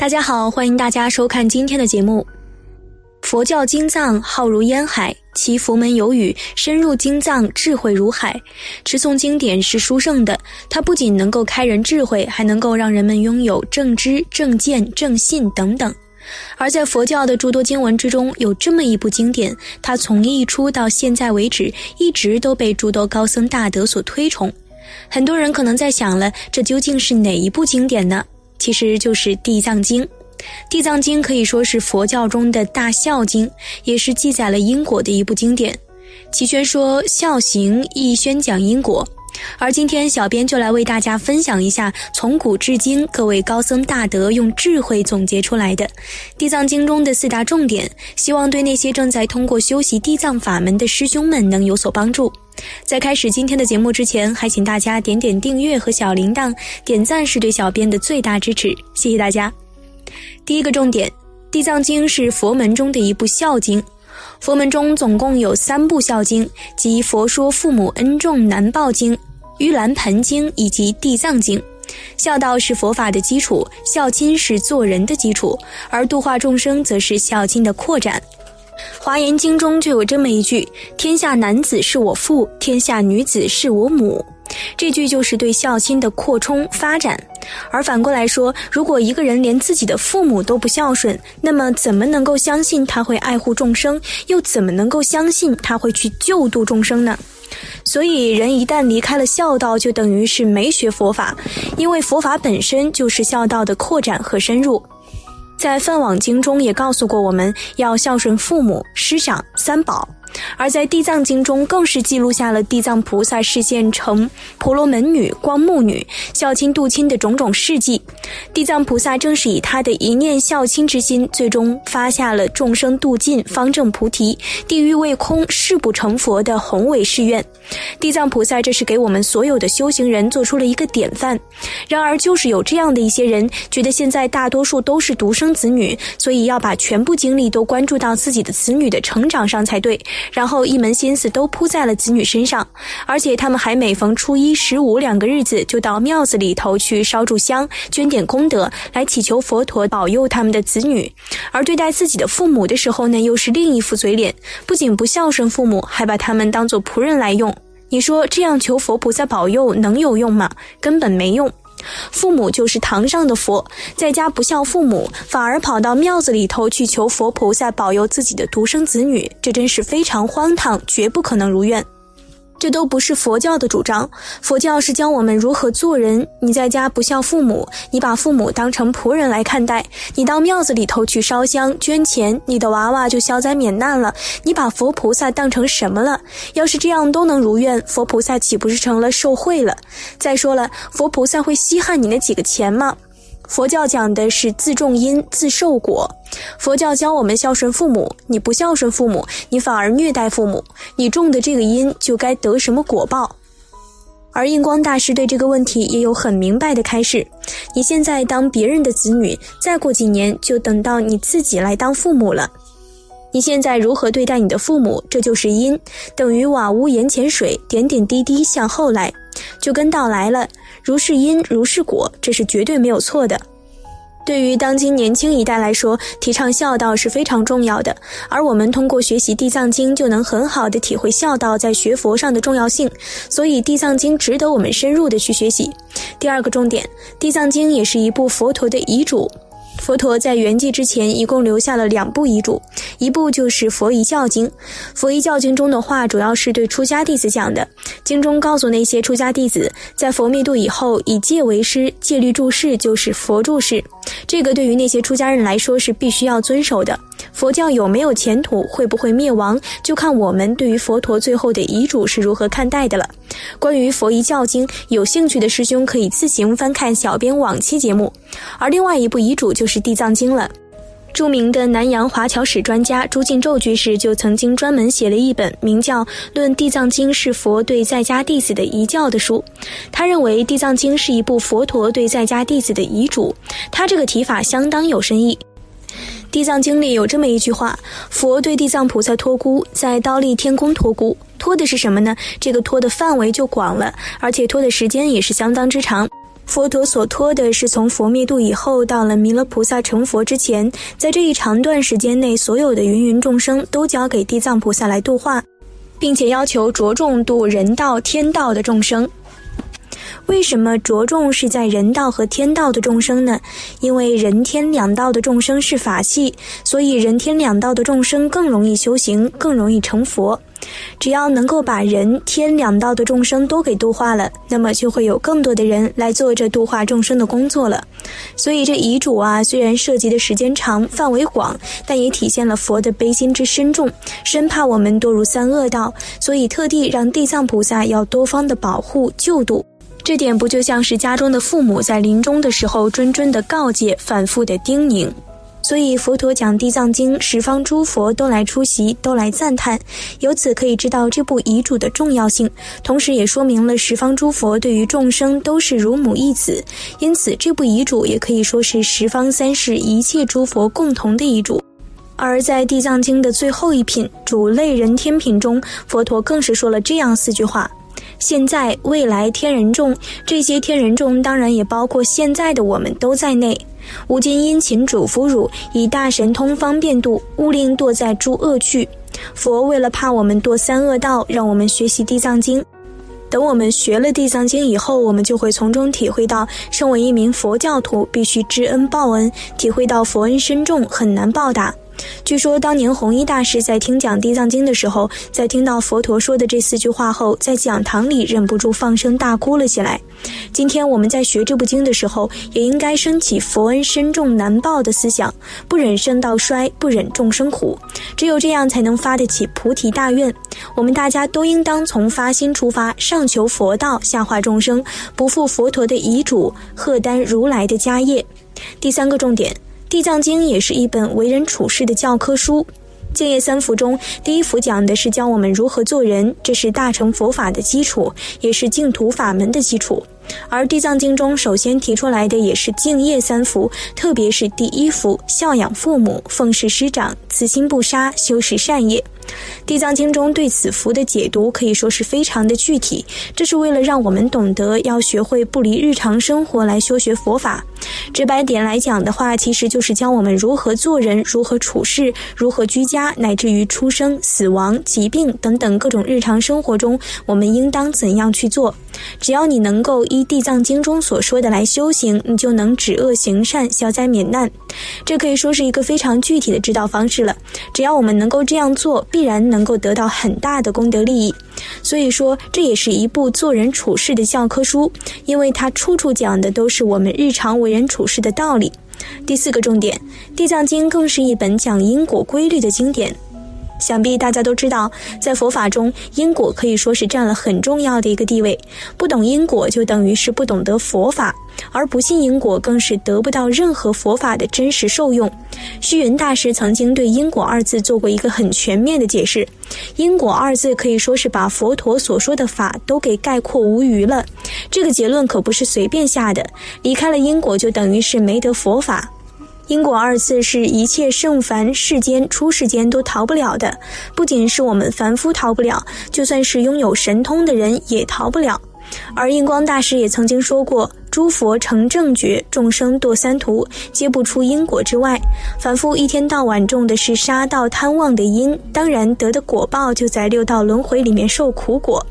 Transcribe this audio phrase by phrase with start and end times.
[0.00, 2.26] 大家好，欢迎大家收看今天的节目。
[3.20, 8.40] 佛教经藏浩如烟海，其佛门有语“深入经藏，智慧如海”。
[8.82, 10.40] 持诵经典是殊胜的，
[10.70, 15.94] 它不仅能够开人智慧，还能够让人们拥有正知、正见、正信等等。
[16.56, 24.50] 而在佛教的诸多经文之中，有这么一部经典，它从一出到现在为止，一直都被诸多高僧大德所推崇。
[25.10, 28.24] 很多人可能在想了，这究竟是哪一部经典呢？
[28.60, 30.02] 其实就是《地藏经》。
[30.70, 33.50] 《地藏经》可以说是佛教中的大孝经，
[33.84, 35.76] 也是记载了因果的一部经典。
[36.32, 39.06] 齐宣说孝行亦宣讲因果，
[39.58, 45.84] 而今天小编就来为大家分享一下从古至今各位高僧大德用智慧总结出来的
[46.38, 52.32] 《地藏经》中的四大重点，希望对那些正在通过修习地藏法门的师兄们能有所帮助。
[52.84, 59.52] 在开始今天的节目之前，还请大家点点订阅和小铃铛，点赞是对小编的最大支持，谢谢大家。
[60.44, 61.08] 第一个重点，
[61.50, 63.82] 《地藏经》是佛门中的一部孝经。
[64.40, 69.16] 佛门中总共有三部孝经，即《佛说父母恩重难报经》、
[69.58, 71.58] 《盂兰盆经》以及《地藏经》。
[72.16, 75.58] 孝道是佛法的基础，孝亲是做人的基础，
[75.88, 78.22] 而度化众生则是孝亲的扩展。
[78.98, 84.24] 《华严经》中就有这么一句：“天下男子是我父，天下女子是我母。”
[84.76, 87.18] 这句就是对孝心的扩充发展。
[87.70, 94.00] 而反过来说，如果一个人连自己的父母都不孝顺，那么怎么能够相信他会爱护众生？
[94.26, 97.16] 又怎么能够相信他会去救度众生呢？
[97.84, 101.36] 所以，人一旦离开了孝道，就等于是没学佛法，
[101.76, 104.82] 因为佛法本身就是孝道的扩展和深入。
[105.60, 110.08] 在《梵网经》中也告诉过我们要孝顺父母、师长、三宝。
[110.56, 114.28] 而在《地藏经》中，更是记录下了地藏菩萨示现成
[114.58, 118.00] 婆罗门女、光目女、孝亲度亲的种种事迹。
[118.52, 124.38] 地藏菩萨正是以他的一念孝亲之心，最终发下了众生度尽、方正菩提、
[124.68, 127.44] 地狱未空、誓不成佛的宏伟誓愿。
[127.98, 131.38] 地藏菩萨这是给我们所有的修行人做出了一个典范。
[131.88, 139.98] 然而，就是有这样的一些人，觉得现在大多数都是独生子女，所以要把全部精力都关注到自己的子女的成长上才对。
[140.32, 142.66] 然后一门心思都扑在了子女身上，
[143.06, 151.10] 而且他们还每逢初一、十五两个日子，就到庙子里头去烧柱香、捐点功德，来祈求佛陀保佑他们的子女。
[151.52, 154.34] 而对待自己的父母的时候呢，又是另一副嘴脸，
[154.66, 157.54] 不仅不孝顺父母，还把他们当做仆人来用。
[157.88, 160.48] 你说这样求佛菩萨保佑能有用吗？
[160.80, 161.52] 根本没用。
[162.10, 163.64] 父母就是堂上的佛，
[163.96, 171.84] 在家不孝父母，反而跑到庙子里头去求佛菩萨保佑自己的独生子女，这真是非常荒唐，绝不可能如愿。
[172.60, 174.08] 这都不是佛教的主张，
[174.42, 176.24] 佛教是教我们如何做人。
[176.40, 179.82] 你在家不孝父母，你把父母当成仆人来看待；
[180.14, 184.14] 你到庙子里头去烧香捐钱，你的娃娃就消灾免难了。
[184.42, 186.20] 你把佛菩萨当成什么了？
[186.52, 189.74] 要是这样都能如愿，佛菩萨岂不是成了受贿了？
[190.18, 192.94] 再说了，佛菩萨会稀罕你那几个钱吗？
[193.50, 196.08] 佛教讲的是自种因，自受果。
[196.56, 200.62] 佛教教我们孝顺父母，你不孝顺父母，你反而虐待父母，
[200.94, 203.34] 你种的这个因就该得什么果报。
[204.32, 207.26] 而印光大师对这个问题也有很明白的开示：
[207.74, 212.48] 你现在当别人的子女，再过几年就等到你自己来当父母了。
[213.32, 215.76] 你现在如何对待你的父母，这就是因，
[216.14, 219.12] 等于瓦屋檐前水，点点滴滴向后来，
[219.60, 220.46] 就跟到来了。
[220.82, 223.40] 如是因，如是果，这是绝对没有错的。
[224.26, 227.96] 对于当今年轻一代来说，提倡孝道是非常重要的。
[228.28, 232.88] 而我们通过学习《地藏经》，就能很好的体会孝道在学佛上的重要性。
[233.28, 235.70] 所以，《地藏经》值得我们深入的去学习。
[236.18, 236.84] 第二个重点，
[237.18, 239.28] 《地藏经》也是一部佛陀的遗嘱。
[239.80, 242.60] 佛陀在圆寂之前，一共留下了两部遗嘱，
[242.98, 244.46] 一部就是《佛遗教经》。
[244.94, 247.66] 《佛遗教经》中的话，主要是对出家弟子讲的。
[248.04, 253.82] 经中告诉那些出家弟子，在佛灭度以后，以戒为师，戒律注释就是佛注释。
[254.26, 256.98] 这个对于那些出家人来说是必须要遵守的。
[257.32, 263.08] 佛教有没有前途，会不会灭亡，就看我们对于佛陀最后的遗嘱是如何看待的了。
[263.58, 268.12] 关于《佛遗教经》，有兴趣的师兄可以自行翻看小编往期节目。
[268.58, 270.50] 而另外一部遗嘱就是是《地藏经》了。
[271.12, 279.42] 著名的南洋华侨史专家朱敬宙居士就曾经专门写了一本名叫《论地藏经是佛对在家弟子的遗教》的书。
[279.92, 283.32] 他认为《地藏经》是一部佛陀对在家弟子的遗嘱。
[283.70, 285.38] 他这个提法相当有深意。
[286.32, 287.78] 《地藏经》里有这么一句话：
[288.08, 292.14] 佛对地藏菩萨托孤，在刀立天宫托孤，托的是什么呢？
[292.40, 296.08] 这个托的范围就广了，而且托的时间也是相当之长。
[296.50, 300.68] 佛陀所托的是从佛灭度以后到了弥勒菩萨成佛之前，
[300.98, 305.40] 在这一长段时间内，所有的芸芸众生都交给地藏菩萨来度化，
[305.96, 309.08] 并且要求着重度人道、天道的众生。
[310.30, 313.40] 为什么着重是在人道和天道的众生呢？
[313.80, 316.32] 因为人天两道的众生是法系，
[316.62, 320.40] 所以人天两道的众生更容易修行，更容易成佛。
[321.00, 327.82] 只要能够把人天两道的众生都给度化了，那么就会有更多的人来做这度化众生的工作了。
[328.36, 333.90] 所以这遗嘱啊，虽然涉及的时间长、范围广，但也体现了佛的悲心之深重，
[334.22, 339.66] 生怕我们堕入三恶道，所以特地让地藏菩萨要多方的保护救度。
[340.02, 345.10] 这点不就像是家中的父母在临终的时候谆谆的告诫、反复的叮咛？
[345.62, 349.78] 所以佛陀讲《地藏经》，十方诸佛都来出席，都来赞叹。
[350.20, 352.48] 由此可以知道这部遗嘱的重要性，
[352.82, 356.64] 同时也说明了十方诸佛对于众生都是如母一子。
[356.98, 361.62] 因此，这部遗嘱也可以说是十方三世一切诸佛共同的遗嘱。
[362.16, 367.70] 而在《地藏经》的最后一品“主类人天品”中，佛陀更是说了这样四句话。
[368.20, 373.58] 现在、未来天人众，这些天人众当然也包括现在的我们都在内。
[374.08, 378.88] 吾今殷勤嘱咐汝，以大神通方便度，勿令堕在诸恶趣。
[379.34, 382.64] 佛为了怕我们堕三恶道，让我们学习地藏经。
[383.30, 391.74] 等我们学了地藏经以后，我们就会从中体会到，身为一名佛教徒，必须知恩报恩，体会到佛恩深重，很难报答。
[392.24, 400.00] 据说当年弘一大师在听讲《地藏经》的时候，在听到佛陀说的这四句话后，在讲堂里忍不住放声大哭了起来。
[400.52, 405.32] 今天我们在学这部经的时候，也应该升起佛恩深重难报的思想，
[405.66, 407.76] 不忍生道衰，不忍众生苦，
[408.16, 410.32] 只有这样才能发得起菩提大愿。
[410.76, 414.84] 我们大家都应当从发心出发，上求佛道，下化众生，
[415.16, 418.24] 不负佛陀的遗嘱，贺担如来的家业。
[418.78, 419.52] 第三个重点。
[419.90, 422.64] 《地藏经》也是一本为人处事的教科书。
[423.12, 430.00] 建业三福中，第一福讲的是教我们如何做人，这是大乘佛法的基础，也是净土法门的基础。
[430.48, 439.02] 而《地藏经》中首先提出来的也是敬业三福，特别是第一福：孝养父母、奉事师长、慈心不杀、修持善业。
[439.64, 443.04] 地藏经中对此福的解读可以说是非常的具体，
[443.36, 447.64] 这是为了让我们懂得要学会不离日常生活来修学佛法。
[448.12, 458.74] 直白点来讲的话，其实就是教我们如何做人、如何处事、如何居家，乃至于出生、死亡、疾病等等各种日常生活中，我们应当怎样去做。
[459.20, 464.50] 只要你能够依地藏经中所说的来修行，你就能止恶行善、消灾免难。
[465.04, 467.36] 这可以说是一个非常具体的指导方式了。
[467.72, 471.34] 只要我们能够这样做，必然能够得到很大的功德利益。
[471.82, 474.90] 所以说，这也是一部做人处事的教科书，
[475.24, 478.72] 因为它处处讲的都是我们日常为人处事的道理。
[479.26, 479.98] 第四个重点，
[480.36, 483.14] 《地藏经》更是一本讲因果规律的经典。
[483.80, 484.90] 想必大家都知道，
[485.20, 488.58] 在佛法中，因果可以说是占了很重要的一个地位。
[488.96, 491.32] 不懂因果，就等于是不懂得佛法；
[491.72, 495.30] 而不信因果，更是得不到任何佛法的真实受用。
[495.80, 499.46] 虚云大师曾经对“因果”二字做过一个很全面的解释
[499.96, 504.24] ：“因果”二字可以说是把佛陀所说的法都给概括无余了。
[504.70, 506.44] 这个结论可不是随便下的，
[506.82, 509.10] 离开了因果，就等于是没得佛法。
[509.70, 513.72] 因果二字是一切圣凡世间出世间都逃不了的，
[514.16, 518.60] 不仅是我们凡夫逃不了，就算是拥有神通的人也逃不了。
[519.14, 525.16] 而印光大师也曾经说过：“诸佛成正觉，众生堕三途，皆不出因果之外。
[525.60, 532.04] 凡夫一天到晚种的是杀盗贪妄的因，当然得的果报就在六道轮回里面受苦果；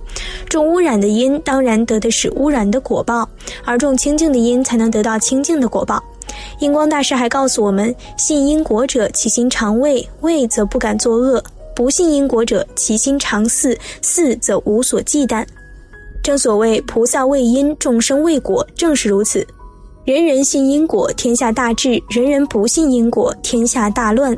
[0.48, 3.28] 种污染的因，当然得的是污染的果报；
[3.66, 6.02] 而种清净的因，才能得到清净的果报。”
[6.60, 11.42] 印光大师还告诉我们：信因果者，其心常畏，畏则不敢作恶；
[11.76, 15.46] 不信因果者，其心常肆，肆则无所忌惮。
[16.22, 19.46] 正所谓菩萨畏因，众生畏果，正是如此。
[20.06, 24.38] 人人信因果，天下大治；人人不信因果，天下大乱。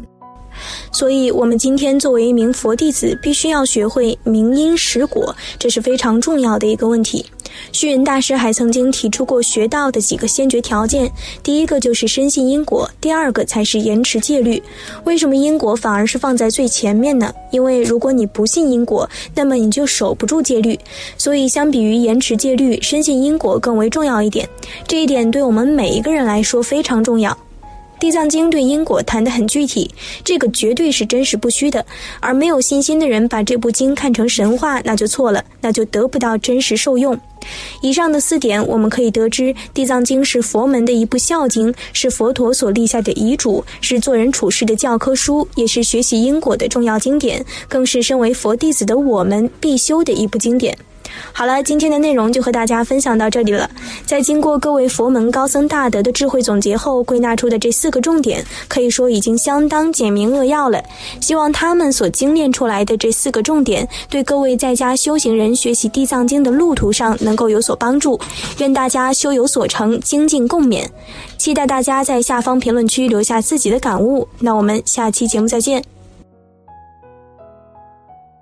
[0.92, 7.26] 所以，我们今天作为一名佛弟子，必须要学会明因识果，这是非常重要的一个问题。
[7.72, 14.62] 虚云大师还曾经提出过学道的几个先决条件，第一个就是深信因果，第二个才是严持戒律。
[15.06, 17.34] 为什么因果反而是放在最前面呢？
[17.52, 20.80] 因为如果你不信因果，那么你就守不住戒律。
[21.18, 24.48] 所以，相比于严持戒律，深信因果更为重要一点。
[24.88, 27.38] 这一点对我们每一个人来说非常重要。
[28.02, 29.88] 地藏经对因果谈得很具体，
[30.24, 31.86] 这个绝对是真实不虚的。
[32.20, 37.16] 而没有信心的人把这部经看成神话，那就错了，那就得不到真实受用。
[37.84, 50.76] 以上的四点，我们可以得知，《地藏经》是佛门的一部孝经，是佛陀所立下的遗嘱，是做人处事的教科书，也是学习因果的重要经典，更是身为佛弟子的我们必修的一部经典。
[51.34, 53.70] 好了，今天的内容就和大家分享到这里了。
[54.06, 60.82] 在经过各位佛门高僧大德的智慧总结后，归纳出的这四个重点，可以说已经相当简明扼要了。
[61.20, 68.20] 希望他们所精炼出来的这四个重点，对各位在家修行人学习地藏经的路途上能够有所帮助。
[68.58, 70.86] 愿大家修有所成，精进共勉。
[71.38, 74.28] 期待大家在下方评论区留下自己的感悟。
[74.40, 76.01] 那我们下期节目再见。